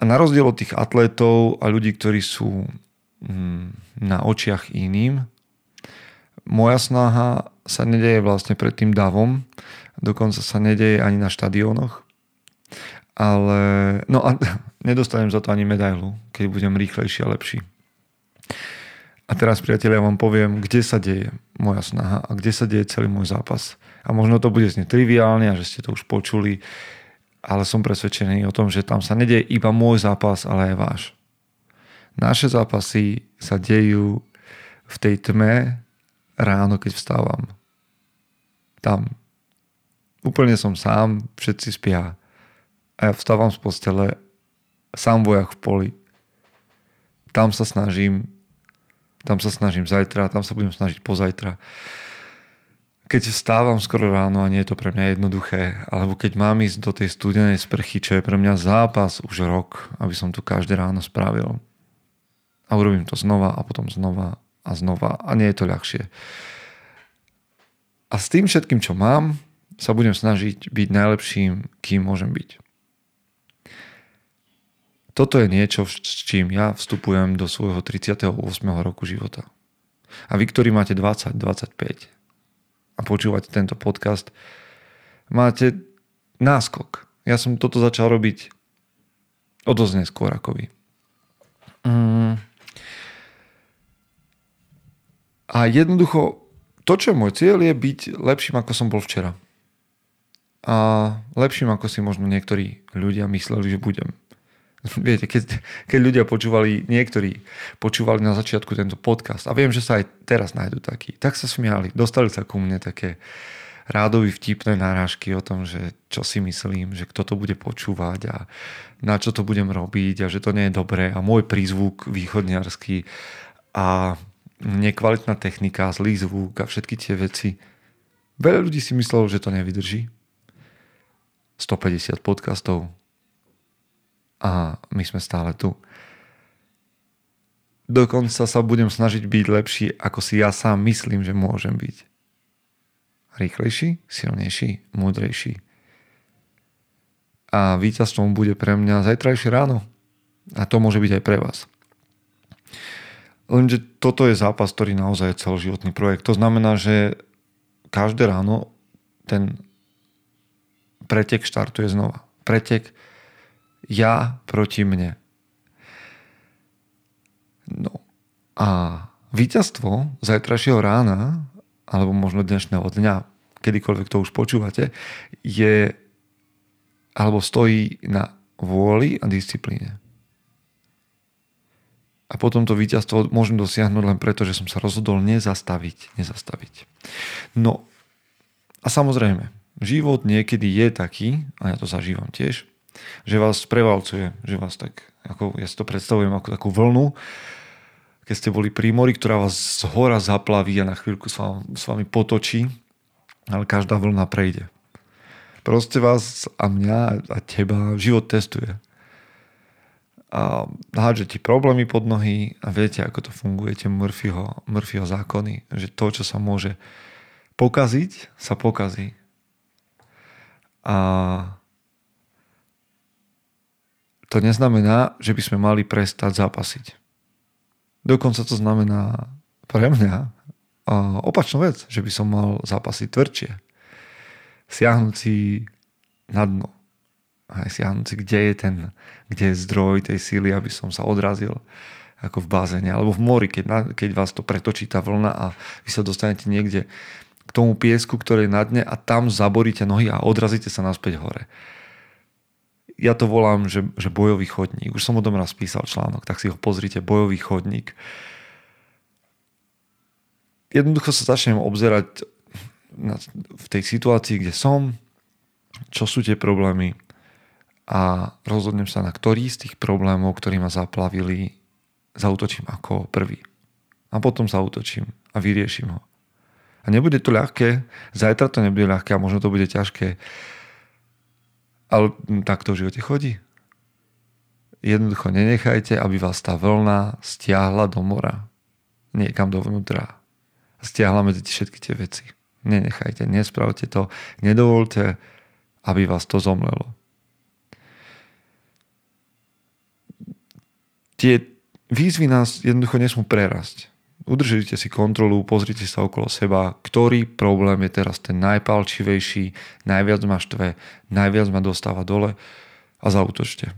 A 0.00 0.02
na 0.04 0.16
rozdiel 0.16 0.48
od 0.48 0.56
tých 0.56 0.72
atlétov 0.72 1.60
a 1.60 1.68
ľudí, 1.68 1.92
ktorí 1.92 2.24
sú 2.24 2.64
mm, 3.20 4.00
na 4.00 4.24
očiach 4.24 4.72
iným, 4.72 5.28
moja 6.50 6.82
snaha 6.82 7.54
sa 7.62 7.86
nedeje 7.86 8.18
vlastne 8.18 8.58
pred 8.58 8.74
tým 8.74 8.90
davom, 8.90 9.46
dokonca 10.02 10.42
sa 10.42 10.58
nedeje 10.58 10.98
ani 10.98 11.16
na 11.16 11.30
štadiónoch. 11.30 12.02
Ale, 13.14 13.62
no 14.10 14.26
a 14.26 14.34
nedostanem 14.88 15.30
za 15.30 15.38
to 15.38 15.54
ani 15.54 15.62
medailu, 15.62 16.18
keď 16.34 16.44
budem 16.50 16.74
rýchlejší 16.74 17.22
a 17.22 17.32
lepší. 17.32 17.62
A 19.30 19.38
teraz, 19.38 19.62
priatelia, 19.62 20.02
vám 20.02 20.18
poviem, 20.18 20.58
kde 20.58 20.82
sa 20.82 20.98
deje 20.98 21.30
moja 21.54 21.86
snaha 21.86 22.18
a 22.18 22.30
kde 22.34 22.50
sa 22.50 22.66
deje 22.66 22.90
celý 22.90 23.06
môj 23.06 23.30
zápas. 23.30 23.78
A 24.02 24.10
možno 24.10 24.42
to 24.42 24.50
bude 24.50 24.66
znieť 24.66 24.90
triviálne 24.90 25.46
a 25.46 25.54
že 25.54 25.70
ste 25.70 25.80
to 25.86 25.94
už 25.94 26.02
počuli, 26.10 26.58
ale 27.38 27.62
som 27.62 27.78
presvedčený 27.78 28.42
o 28.42 28.50
tom, 28.50 28.66
že 28.74 28.82
tam 28.82 28.98
sa 28.98 29.14
nedeje 29.14 29.46
iba 29.46 29.70
môj 29.70 30.02
zápas, 30.02 30.42
ale 30.50 30.74
aj 30.74 30.76
váš. 30.76 31.02
Naše 32.18 32.50
zápasy 32.50 33.22
sa 33.38 33.54
dejú 33.54 34.18
v 34.90 34.96
tej 34.98 35.30
tme 35.30 35.78
ráno, 36.40 36.80
keď 36.80 36.96
vstávam. 36.96 37.52
Tam, 38.80 39.12
Úplne 40.20 40.52
som 40.60 40.76
sám, 40.76 41.24
všetci 41.40 41.80
spia. 41.80 42.12
A 43.00 43.00
ja 43.08 43.12
vstávam 43.16 43.48
z 43.48 43.56
postele, 43.56 44.06
sám 44.92 45.24
vojak 45.24 45.56
v 45.56 45.60
poli. 45.60 45.88
Tam 47.32 47.56
sa 47.56 47.64
snažím, 47.64 48.28
tam 49.24 49.40
sa 49.40 49.48
snažím 49.48 49.88
zajtra, 49.88 50.28
tam 50.28 50.44
sa 50.44 50.52
budem 50.52 50.76
snažiť 50.76 51.00
pozajtra. 51.00 51.56
Keď 53.08 53.32
vstávam 53.32 53.80
skoro 53.80 54.12
ráno 54.12 54.44
a 54.44 54.52
nie 54.52 54.60
je 54.60 54.70
to 54.70 54.78
pre 54.78 54.92
mňa 54.92 55.16
jednoduché, 55.16 55.88
alebo 55.88 56.14
keď 56.14 56.36
mám 56.36 56.62
ísť 56.62 56.78
do 56.84 56.92
tej 56.92 57.08
studenej 57.10 57.58
sprchy, 57.58 57.98
čo 57.98 58.20
je 58.20 58.22
pre 58.22 58.36
mňa 58.36 58.60
zápas 58.60 59.24
už 59.24 59.48
rok, 59.48 59.88
aby 59.98 60.12
som 60.12 60.30
to 60.30 60.44
každé 60.44 60.76
ráno 60.76 61.00
spravil. 61.00 61.58
A 62.70 62.76
urobím 62.76 63.08
to 63.08 63.16
znova 63.18 63.56
a 63.56 63.64
potom 63.66 63.88
znova 63.90 64.38
a 64.64 64.76
znova 64.76 65.16
a 65.20 65.30
nie 65.36 65.48
je 65.50 65.56
to 65.56 65.64
ľahšie. 65.68 66.02
A 68.10 68.16
s 68.18 68.26
tým 68.26 68.50
všetkým, 68.50 68.82
čo 68.82 68.92
mám, 68.92 69.38
sa 69.80 69.96
budem 69.96 70.12
snažiť 70.12 70.68
byť 70.68 70.88
najlepším, 70.92 71.70
kým 71.80 72.04
môžem 72.04 72.34
byť. 72.34 72.60
Toto 75.16 75.40
je 75.40 75.48
niečo, 75.48 75.88
s 75.88 76.22
čím 76.26 76.52
ja 76.52 76.76
vstupujem 76.76 77.34
do 77.34 77.48
svojho 77.48 77.80
38. 77.82 78.30
roku 78.82 79.04
života. 79.08 79.48
A 80.26 80.36
vy, 80.36 80.44
ktorí 80.46 80.74
máte 80.74 80.92
20, 80.92 81.34
25 81.38 82.10
a 82.98 83.00
počúvate 83.00 83.48
tento 83.48 83.78
podcast, 83.78 84.34
máte 85.30 85.80
náskok. 86.42 87.06
Ja 87.24 87.38
som 87.38 87.56
toto 87.56 87.78
začal 87.78 88.10
robiť 88.10 88.50
o 89.64 89.72
dosť 89.72 89.94
neskôr 90.02 90.34
ako 90.34 90.56
vy. 90.56 90.64
Mm. 91.86 92.49
A 95.50 95.66
jednoducho, 95.66 96.38
to, 96.86 96.94
čo 96.94 97.10
je 97.10 97.18
môj 97.18 97.32
cieľ, 97.34 97.58
je 97.58 97.74
byť 97.74 98.14
lepším, 98.16 98.62
ako 98.62 98.72
som 98.72 98.86
bol 98.86 99.02
včera. 99.02 99.34
A 100.62 100.76
lepším, 101.34 101.72
ako 101.72 101.90
si 101.90 101.98
možno 102.04 102.30
niektorí 102.30 102.86
ľudia 102.94 103.26
mysleli, 103.26 103.66
že 103.66 103.82
budem. 103.82 104.14
Viete, 105.06 105.26
keď, 105.26 105.58
keď 105.90 105.98
ľudia 105.98 106.24
počúvali, 106.24 106.86
niektorí 106.86 107.42
počúvali 107.82 108.22
na 108.22 108.38
začiatku 108.38 108.72
tento 108.78 108.94
podcast 108.94 109.50
a 109.50 109.56
viem, 109.56 109.74
že 109.74 109.84
sa 109.84 109.98
aj 109.98 110.08
teraz 110.24 110.54
nájdú 110.54 110.80
takí, 110.80 111.18
tak 111.18 111.36
sa 111.36 111.50
smiali, 111.50 111.92
dostali 111.92 112.30
sa 112.30 112.46
ku 112.46 112.62
mne 112.62 112.80
také 112.80 113.20
rádovi 113.90 114.30
vtipné 114.30 114.78
náražky 114.78 115.34
o 115.34 115.42
tom, 115.42 115.66
že 115.66 115.98
čo 116.06 116.22
si 116.22 116.38
myslím, 116.38 116.94
že 116.94 117.10
kto 117.10 117.26
to 117.26 117.34
bude 117.34 117.58
počúvať 117.58 118.20
a 118.30 118.36
na 119.02 119.18
čo 119.18 119.34
to 119.34 119.42
budem 119.42 119.66
robiť 119.66 120.24
a 120.24 120.30
že 120.30 120.38
to 120.38 120.54
nie 120.54 120.70
je 120.70 120.78
dobré. 120.78 121.10
A 121.10 121.18
môj 121.18 121.42
prízvuk 121.42 122.06
východniarský 122.06 123.02
a 123.74 124.14
nekvalitná 124.60 125.34
technika, 125.36 125.92
zlý 125.92 126.16
zvuk 126.20 126.60
a 126.60 126.68
všetky 126.68 126.94
tie 126.96 127.14
veci. 127.16 127.56
Veľa 128.40 128.68
ľudí 128.68 128.80
si 128.80 128.92
myslelo, 128.96 129.28
že 129.28 129.40
to 129.40 129.52
nevydrží 129.52 130.08
150 131.60 132.24
podcastov 132.24 132.88
a 134.40 134.80
my 134.92 135.04
sme 135.04 135.20
stále 135.20 135.52
tu. 135.52 135.76
Dokonca 137.90 138.46
sa 138.46 138.60
budem 138.64 138.88
snažiť 138.88 139.26
byť 139.26 139.44
lepší, 139.50 139.86
ako 139.98 140.22
si 140.24 140.40
ja 140.40 140.54
sám 140.54 140.80
myslím, 140.88 141.20
že 141.26 141.36
môžem 141.36 141.76
byť. 141.76 141.96
Rýchlejší, 143.36 143.98
silnejší, 144.08 144.80
múdrejší. 144.94 145.58
A 147.50 147.74
víťazstvom 147.76 148.32
bude 148.32 148.54
pre 148.54 148.78
mňa 148.78 149.02
zajtrajšie 149.02 149.50
ráno. 149.50 149.82
A 150.54 150.64
to 150.70 150.78
môže 150.78 151.02
byť 151.02 151.18
aj 151.18 151.22
pre 151.26 151.36
vás. 151.42 151.66
Lenže 153.50 153.82
toto 153.98 154.30
je 154.30 154.38
zápas, 154.38 154.70
ktorý 154.70 154.94
naozaj 154.94 155.34
je 155.34 155.40
celoživotný 155.42 155.90
projekt. 155.90 156.22
To 156.30 156.38
znamená, 156.38 156.78
že 156.78 157.18
každé 157.90 158.30
ráno 158.30 158.70
ten 159.26 159.58
pretek 161.10 161.42
štartuje 161.42 161.90
znova. 161.90 162.22
Pretek 162.46 162.94
ja 163.90 164.38
proti 164.46 164.86
mne. 164.86 165.18
No 167.66 168.06
a 168.54 169.02
víťazstvo 169.34 170.22
zajtrajšieho 170.22 170.78
rána, 170.78 171.50
alebo 171.90 172.14
možno 172.14 172.46
dnešného 172.46 172.86
dňa, 172.86 173.26
kedykoľvek 173.58 174.06
to 174.06 174.22
už 174.22 174.30
počúvate, 174.30 174.94
je 175.42 175.90
alebo 177.18 177.42
stojí 177.42 177.98
na 178.06 178.38
vôli 178.62 179.18
a 179.18 179.26
disciplíne. 179.26 179.98
A 182.30 182.38
potom 182.38 182.62
to 182.62 182.78
víťazstvo 182.78 183.34
môžem 183.34 183.58
dosiahnuť 183.58 184.04
len 184.06 184.18
preto, 184.22 184.46
že 184.46 184.54
som 184.54 184.70
sa 184.70 184.78
rozhodol 184.78 185.18
nezastaviť. 185.18 186.14
Nezastaviť. 186.14 186.86
No 187.58 187.82
a 188.80 188.88
samozrejme, 188.88 189.50
Život 189.80 190.28
niekedy 190.28 190.68
je 190.68 190.88
taký, 190.92 191.28
a 191.56 191.72
ja 191.72 191.76
to 191.80 191.88
zažívam 191.88 192.28
tiež, 192.28 192.68
že 193.24 193.36
vás 193.40 193.64
prevalcuje, 193.64 194.36
že 194.44 194.60
vás 194.60 194.76
tak, 194.76 195.00
ako 195.24 195.56
ja 195.56 195.64
si 195.64 195.72
to 195.72 195.88
predstavujem 195.88 196.28
ako 196.36 196.52
takú 196.52 196.68
vlnu, 196.68 197.16
keď 198.28 198.34
ste 198.36 198.52
boli 198.52 198.68
pri 198.68 198.92
mori, 198.92 199.16
ktorá 199.16 199.40
vás 199.40 199.80
z 199.80 199.88
hora 199.96 200.20
zaplaví 200.20 200.76
a 200.84 200.84
na 200.84 200.92
chvíľku 200.92 201.32
s 201.32 201.40
vami, 201.40 201.64
s 201.72 201.88
vami 201.88 202.04
potočí, 202.04 202.68
ale 203.48 203.64
každá 203.64 203.96
vlna 203.96 204.28
prejde. 204.28 204.68
Proste 205.64 205.96
vás 205.96 206.44
a 206.60 206.68
mňa 206.68 207.32
a 207.32 207.38
teba 207.40 207.96
život 207.96 208.28
testuje. 208.28 208.76
A 210.30 210.70
hádže 210.94 211.26
ti 211.26 211.38
problémy 211.42 211.90
pod 211.90 212.06
nohy 212.06 212.54
a 212.62 212.70
viete, 212.70 213.02
ako 213.02 213.26
to 213.26 213.30
funguje, 213.34 213.74
tie 213.74 213.90
Murphyho, 213.90 214.62
Murphyho 214.70 215.02
zákony, 215.02 215.66
že 215.74 215.90
to, 215.90 216.06
čo 216.14 216.22
sa 216.22 216.38
môže 216.38 216.78
pokaziť, 217.58 218.30
sa 218.38 218.54
pokazí. 218.54 219.18
A 220.86 220.96
to 224.30 224.38
neznamená, 224.38 225.18
že 225.18 225.34
by 225.34 225.42
sme 225.42 225.58
mali 225.58 225.82
prestať 225.82 226.38
zápasiť. 226.38 226.94
Dokonca 228.06 228.46
to 228.46 228.54
znamená 228.54 229.28
pre 229.66 229.90
mňa 229.90 230.30
opačnú 231.26 231.66
vec, 231.66 231.90
že 231.90 232.00
by 232.06 232.10
som 232.14 232.30
mal 232.30 232.62
zápasiť 232.62 233.08
tvrdšie. 233.10 233.50
Siahnuť 234.70 235.14
si 235.18 235.66
na 236.30 236.46
dno. 236.46 236.70
Aj 237.50 237.66
siahnuť 237.66 238.06
si, 238.06 238.14
kde 238.14 238.38
je 238.50 238.54
ten, 238.54 238.74
kde 239.26 239.50
je 239.50 239.62
zdroj 239.66 240.06
tej 240.06 240.18
síly, 240.22 240.54
aby 240.54 240.70
som 240.70 240.94
sa 240.94 241.02
odrazil 241.02 241.58
ako 242.20 242.44
v 242.44 242.50
bazéne, 242.52 242.92
alebo 242.92 243.16
v 243.16 243.24
mori, 243.24 243.48
keď, 243.48 243.96
keď 243.96 244.10
vás 244.12 244.30
to 244.36 244.44
pretočí 244.44 244.84
tá 244.84 245.00
vlna 245.00 245.32
a 245.32 245.46
vy 245.82 245.90
sa 245.90 246.04
dostanete 246.04 246.52
niekde 246.52 246.84
k 247.48 247.50
tomu 247.50 247.72
piesku, 247.72 248.20
ktorý 248.20 248.44
je 248.44 248.52
na 248.52 248.62
dne 248.62 248.82
a 248.84 248.94
tam 248.94 249.32
zaboríte 249.32 249.88
nohy 249.88 250.12
a 250.12 250.20
odrazíte 250.20 250.68
sa 250.68 250.84
naspäť 250.84 251.16
hore 251.16 251.48
ja 253.00 253.16
to 253.16 253.24
volám, 253.24 253.64
že, 253.64 253.88
že 253.96 254.12
bojový 254.12 254.44
chodník. 254.44 254.92
Už 254.92 255.00
som 255.00 255.16
o 255.16 255.24
tom 255.24 255.40
raz 255.40 255.56
písal 255.56 255.88
článok, 255.88 256.28
tak 256.28 256.36
si 256.36 256.52
ho 256.52 256.56
pozrite, 256.60 257.00
bojový 257.00 257.40
chodník. 257.40 257.96
Jednoducho 260.68 261.08
sa 261.10 261.32
začnem 261.34 261.56
obzerať 261.56 262.28
na, 262.92 263.16
v 263.56 263.66
tej 263.72 263.82
situácii, 263.88 264.44
kde 264.44 264.52
som, 264.52 264.92
čo 265.88 266.04
sú 266.04 266.20
tie 266.20 266.36
problémy 266.36 266.92
a 267.90 268.32
rozhodnem 268.46 268.86
sa, 268.86 269.02
na 269.02 269.10
ktorý 269.10 269.50
z 269.50 269.66
tých 269.66 269.74
problémov, 269.74 270.38
ktorí 270.38 270.62
ma 270.62 270.70
zaplavili, 270.70 271.58
zautočím 272.14 272.70
ako 272.70 273.10
prvý. 273.10 273.42
A 274.14 274.22
potom 274.22 274.46
zautočím 274.46 275.10
a 275.34 275.42
vyrieším 275.42 275.90
ho. 275.90 276.00
A 276.86 276.94
nebude 276.94 277.18
to 277.18 277.34
ľahké, 277.34 277.82
zajtra 278.14 278.46
to 278.46 278.62
nebude 278.62 278.86
ľahké 278.86 279.18
a 279.18 279.22
možno 279.22 279.42
to 279.42 279.50
bude 279.50 279.66
ťažké 279.66 280.16
ale 281.90 282.14
tak 282.46 282.62
to 282.62 282.72
v 282.72 282.86
živote 282.86 283.00
chodí. 283.02 283.32
Jednoducho 284.80 285.28
nenechajte, 285.34 285.98
aby 285.98 286.16
vás 286.16 286.40
tá 286.40 286.56
vlna 286.56 287.20
stiahla 287.20 287.90
do 287.90 288.00
mora. 288.00 288.48
Niekam 289.12 289.52
dovnútra. 289.52 290.16
Stiahla 290.80 291.20
medzi 291.26 291.44
všetky 291.44 291.78
tie 291.82 291.94
veci. 291.98 292.24
Nenechajte, 292.64 293.28
nespravte 293.28 293.90
to. 293.90 294.08
Nedovolte, 294.40 295.20
aby 295.84 296.08
vás 296.08 296.24
to 296.24 296.40
zomlelo. 296.40 296.96
Tie 301.20 301.44
výzvy 301.92 302.24
nás 302.24 302.64
jednoducho 302.64 302.96
nesmú 302.96 303.28
prerasť. 303.28 303.92
Udržite 304.24 304.80
si 304.80 304.88
kontrolu, 304.88 305.44
pozrite 305.44 305.84
sa 305.84 306.08
okolo 306.08 306.32
seba, 306.32 306.80
ktorý 306.80 307.28
problém 307.28 307.84
je 307.84 308.00
teraz 308.00 308.24
ten 308.24 308.40
najpalčivejší, 308.40 309.52
najviac 309.84 310.20
ma 310.24 310.40
štve, 310.40 310.80
najviac 311.12 311.48
ma 311.52 311.60
dostáva 311.60 312.08
dole 312.08 312.40
a 313.00 313.06
zautočte. 313.12 313.76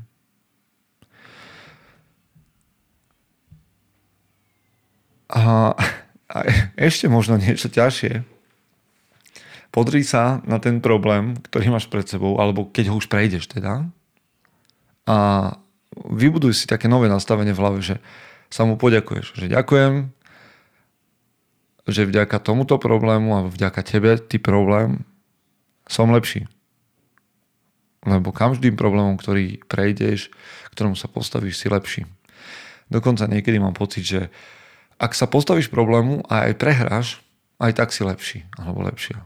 A, 5.32 5.74
a 6.28 6.38
ešte 6.78 7.10
možno 7.10 7.42
niečo 7.42 7.66
ťažšie. 7.72 8.22
Podri 9.72 10.04
sa 10.04 10.44
na 10.44 10.60
ten 10.60 10.84
problém, 10.84 11.40
ktorý 11.48 11.74
máš 11.74 11.88
pred 11.88 12.04
sebou, 12.04 12.36
alebo 12.36 12.68
keď 12.68 12.92
ho 12.92 13.00
už 13.00 13.08
prejdeš 13.08 13.48
teda. 13.48 13.88
A 15.08 15.16
vybuduj 15.96 16.56
si 16.56 16.64
také 16.68 16.88
nové 16.88 17.08
nastavenie 17.08 17.52
v 17.52 17.60
hlave, 17.60 17.78
že 17.84 17.96
sa 18.52 18.68
mu 18.68 18.76
poďakuješ. 18.76 19.36
Že 19.36 19.46
ďakujem, 19.52 19.92
že 21.88 22.02
vďaka 22.08 22.36
tomuto 22.38 22.78
problému 22.78 23.28
a 23.36 23.40
vďaka 23.48 23.80
tebe, 23.82 24.20
ty 24.20 24.38
problém, 24.38 25.02
som 25.88 26.12
lepší. 26.12 26.46
Lebo 28.02 28.34
každým 28.34 28.74
problémom, 28.74 29.14
ktorý 29.18 29.62
prejdeš, 29.66 30.30
ktorému 30.74 30.98
sa 30.98 31.06
postavíš, 31.06 31.58
si 31.58 31.66
lepší. 31.70 32.02
Dokonca 32.90 33.30
niekedy 33.30 33.56
mám 33.62 33.78
pocit, 33.78 34.04
že 34.04 34.20
ak 34.98 35.16
sa 35.16 35.26
postavíš 35.26 35.70
problému 35.72 36.26
a 36.28 36.50
aj 36.50 36.58
prehráš, 36.58 37.06
aj 37.62 37.72
tak 37.78 37.88
si 37.94 38.02
lepší, 38.02 38.38
alebo 38.58 38.82
lepšia. 38.82 39.22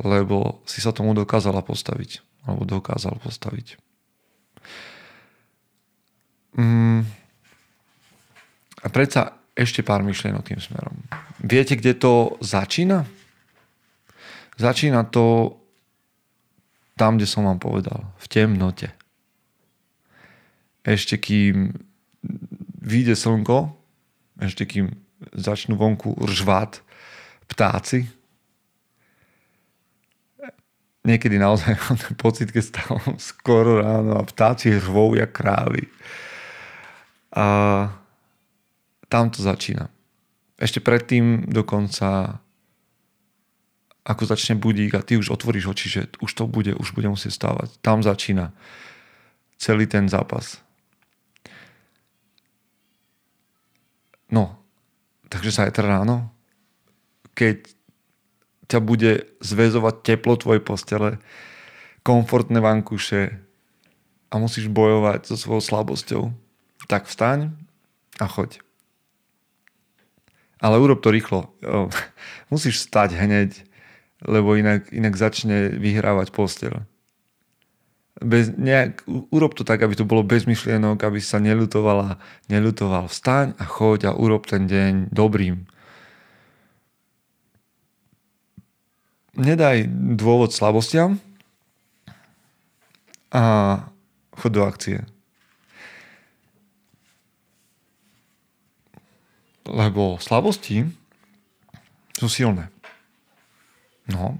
Lebo 0.00 0.64
si 0.64 0.80
sa 0.80 0.90
tomu 0.90 1.12
dokázala 1.12 1.60
postaviť, 1.60 2.24
alebo 2.48 2.64
dokázal 2.66 3.20
postaviť. 3.20 3.83
Mm. 6.54 7.02
A 8.84 8.86
predsa 8.92 9.38
ešte 9.54 9.86
pár 9.86 10.02
myšlienok 10.02 10.44
tým 10.44 10.60
smerom. 10.60 10.98
Viete, 11.40 11.78
kde 11.78 11.94
to 11.94 12.36
začína? 12.42 13.06
Začína 14.58 15.06
to 15.10 15.56
tam, 16.94 17.18
kde 17.18 17.26
som 17.26 17.46
vám 17.46 17.58
povedal. 17.58 18.14
V 18.22 18.26
temnote. 18.30 18.90
Ešte 20.84 21.18
kým 21.18 21.74
vyjde 22.84 23.16
slnko, 23.16 23.72
ešte 24.42 24.68
kým 24.68 24.92
začnú 25.32 25.74
vonku 25.74 26.14
ržvať 26.20 26.84
ptáci, 27.48 28.06
niekedy 31.04 31.36
naozaj 31.38 31.76
mám 31.88 31.96
ten 32.00 32.14
pocit, 32.16 32.50
keď 32.50 32.64
stávam 32.64 33.14
skoro 33.20 33.80
ráno 33.80 34.18
a 34.18 34.22
ptáci 34.24 34.72
hrvou 34.76 35.14
jak 35.14 35.30
krávy. 35.30 35.86
A 37.34 37.46
tam 39.10 39.30
to 39.30 39.42
začína. 39.42 39.90
Ešte 40.54 40.78
predtým 40.78 41.50
dokonca 41.50 42.38
ako 44.04 44.22
začne 44.28 44.60
budík 44.60 44.92
a 44.94 45.02
ty 45.02 45.16
už 45.16 45.32
otvoríš 45.32 45.72
oči, 45.72 45.86
že 45.88 46.02
už 46.20 46.30
to 46.30 46.44
bude, 46.44 46.76
už 46.76 46.92
bude 46.92 47.08
musieť 47.08 47.32
stávať. 47.34 47.72
Tam 47.80 48.04
začína 48.04 48.52
celý 49.56 49.88
ten 49.88 50.06
zápas. 50.12 50.60
No, 54.28 54.60
takže 55.32 55.56
aj 55.56 55.78
ráno, 55.80 56.28
keď 57.32 57.64
ťa 58.68 58.78
bude 58.84 59.24
zväzovať 59.40 59.94
teplo 60.04 60.36
tvojej 60.36 60.60
postele, 60.60 61.10
komfortné 62.04 62.60
vankuše 62.60 63.40
a 64.28 64.34
musíš 64.36 64.68
bojovať 64.68 65.32
so 65.32 65.36
svojou 65.40 65.62
slabosťou, 65.64 66.22
tak 66.86 67.08
vstaň 67.08 67.52
a 68.20 68.26
choď. 68.28 68.60
Ale 70.62 70.80
urob 70.80 71.04
to 71.04 71.12
rýchlo. 71.12 71.52
Musíš 72.52 72.84
stať 72.84 73.18
hneď, 73.18 73.64
lebo 74.24 74.56
inak, 74.56 74.88
inak 74.94 75.14
začne 75.18 75.76
vyhrávať 75.76 76.32
posteľ. 76.32 76.88
Bez, 78.22 78.54
nejak, 78.54 79.02
urob 79.34 79.58
to 79.58 79.66
tak, 79.66 79.82
aby 79.82 79.98
to 79.98 80.06
bolo 80.06 80.22
bez 80.22 80.46
myšlienok, 80.46 81.02
aby 81.02 81.18
sa 81.18 81.42
nelutovala, 81.42 82.22
nelutoval. 82.46 83.10
Vstaň 83.10 83.58
a 83.58 83.64
choď 83.66 84.14
a 84.14 84.16
urob 84.16 84.46
ten 84.46 84.70
deň 84.70 85.10
dobrým. 85.10 85.66
Nedaj 89.34 89.90
dôvod 90.14 90.54
slabostiam 90.54 91.18
a 93.34 93.42
chod 94.38 94.52
do 94.54 94.62
akcie. 94.62 95.02
Lebo 99.64 100.20
slabosti 100.20 100.84
sú 102.14 102.28
silné. 102.28 102.68
No, 104.04 104.36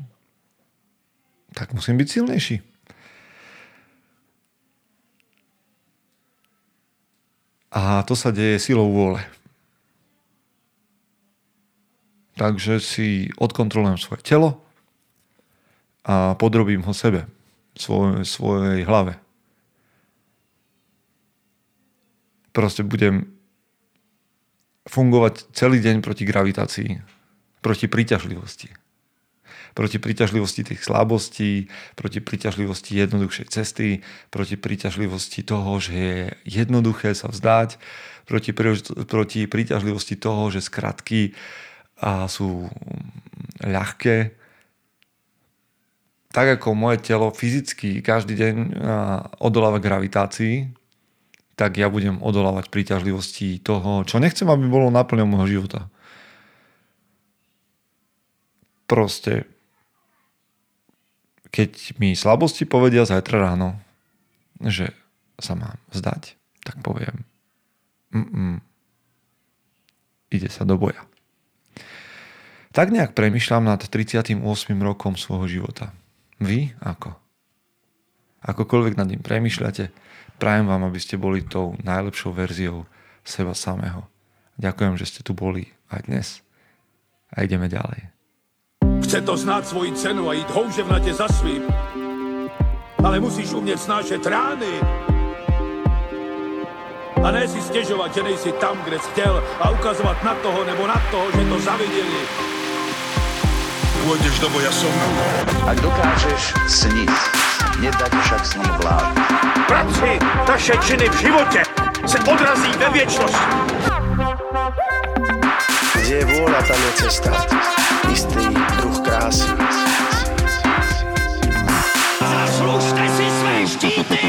tak 1.56 1.72
musím 1.72 1.96
byť 1.96 2.08
silnejší. 2.08 2.56
A 7.74 8.06
to 8.06 8.14
sa 8.14 8.30
deje 8.30 8.62
silou 8.62 8.86
vôle. 8.92 9.18
Takže 12.38 12.78
si 12.78 13.30
odkontrolujem 13.34 13.98
svoje 13.98 14.22
telo 14.22 14.62
a 16.06 16.38
podrobím 16.38 16.86
ho 16.86 16.94
sebe, 16.94 17.26
svoj, 17.74 18.22
svojej 18.22 18.86
hlave. 18.86 19.18
Proste 22.54 22.86
budem 22.86 23.33
fungovať 24.84 25.48
celý 25.56 25.80
deň 25.80 26.04
proti 26.04 26.28
gravitácii, 26.28 27.00
proti 27.64 27.86
príťažlivosti. 27.88 28.68
proti 29.74 29.98
príťažlivosti 29.98 30.62
tých 30.62 30.80
slabostí, 30.86 31.66
proti 31.98 32.22
príťažlivosti 32.22 32.94
jednoduchšej 32.94 33.46
cesty, 33.50 34.06
proti 34.30 34.54
príťažlivosti 34.54 35.42
toho, 35.42 35.82
že 35.82 35.92
je 35.92 36.18
jednoduché 36.46 37.12
sa 37.12 37.28
vzdať, 37.28 37.82
proti, 38.24 38.54
proti 39.04 39.40
príťažlivosti 39.50 40.14
toho, 40.14 40.48
že 40.54 40.62
skratky 40.62 41.34
sú 42.30 42.70
ľahké. 43.60 44.38
Tak 46.34 46.46
ako 46.58 46.74
moje 46.74 47.02
telo 47.02 47.30
fyzicky 47.34 48.02
každý 48.02 48.38
deň 48.38 48.54
odoláva 49.42 49.82
gravitácii, 49.82 50.70
tak 51.54 51.78
ja 51.78 51.86
budem 51.86 52.18
odolávať 52.18 52.70
príťažlivosti 52.70 53.62
toho, 53.62 54.02
čo 54.02 54.18
nechcem, 54.18 54.46
aby 54.50 54.66
bolo 54.66 54.90
naplňou 54.90 55.26
môjho 55.26 55.58
života. 55.60 55.86
Proste, 58.90 59.46
keď 61.54 61.96
mi 62.02 62.18
slabosti 62.18 62.66
povedia 62.66 63.06
zajtra 63.06 63.54
ráno, 63.54 63.78
že 64.58 64.90
sa 65.38 65.54
mám 65.54 65.78
vzdať, 65.94 66.34
tak 66.66 66.82
poviem, 66.82 67.22
Mm-mm. 68.14 68.62
ide 70.30 70.50
sa 70.50 70.62
do 70.62 70.78
boja. 70.78 71.02
Tak 72.74 72.90
nejak 72.90 73.14
premyšľam 73.14 73.70
nad 73.70 73.78
38. 73.78 74.42
rokom 74.82 75.14
svojho 75.14 75.46
života. 75.46 75.94
Vy 76.42 76.74
ako? 76.82 77.14
Akokoľvek 78.42 78.98
nad 78.98 79.06
ním 79.06 79.22
premyšľate, 79.22 79.94
prajem 80.38 80.66
vám, 80.66 80.84
aby 80.84 81.00
ste 81.00 81.20
boli 81.20 81.42
tou 81.42 81.78
najlepšou 81.82 82.34
verziou 82.34 82.86
seba 83.24 83.54
samého. 83.54 84.06
Ďakujem, 84.60 84.94
že 84.98 85.08
ste 85.08 85.20
tu 85.26 85.34
boli 85.34 85.66
aj 85.90 86.00
dnes. 86.06 86.28
A 87.34 87.42
ideme 87.42 87.66
ďalej. 87.66 88.10
Chce 89.04 89.20
to 89.20 89.34
znát 89.36 89.66
svoji 89.66 89.92
cenu 89.92 90.28
a 90.30 90.32
jít 90.32 90.50
houževnatě 90.50 91.14
za 91.14 91.28
svým. 91.28 91.62
Ale 93.04 93.20
musíš 93.20 93.52
umět 93.52 93.80
snášet 93.80 94.26
rány. 94.26 94.80
A 97.24 97.30
ne 97.30 97.48
si 97.48 97.60
stěžovat, 97.62 98.14
že 98.14 98.22
nejsi 98.22 98.52
tam, 98.52 98.78
kde 98.84 98.98
jsi 98.98 99.10
chtěl 99.10 99.44
a 99.60 99.70
ukazovat 99.70 100.24
na 100.24 100.34
toho 100.34 100.64
nebo 100.64 100.86
na 100.86 101.02
toho, 101.10 101.32
že 101.32 101.48
to 101.48 101.60
zaviděli. 101.60 102.20
Pôjdeš 104.04 104.36
do 104.36 104.52
boja 104.52 104.68
som. 104.68 104.92
Ak 105.64 105.80
dokážeš 105.80 106.52
sniť, 106.68 107.08
nedať 107.80 108.12
však 108.22 108.42
snom 108.46 108.70
vlád. 108.82 109.06
Práci 109.66 110.10
taše 110.46 110.74
činy 110.84 111.08
v 111.08 111.16
živote 111.18 111.62
se 112.06 112.18
odrazí 112.18 112.72
ve 112.78 112.88
věčnost, 112.90 113.38
Kde 116.04 116.20
je 116.20 116.24
vôľa, 116.36 116.60
tam 116.68 116.76
je 116.76 116.92
cesta. 117.00 117.32
Istý 118.12 118.44
druh 118.76 118.98
krásy. 119.00 119.48
Zaslužte 122.20 123.04
si 123.08 123.26
své 123.40 123.54
štíty! 123.66 124.20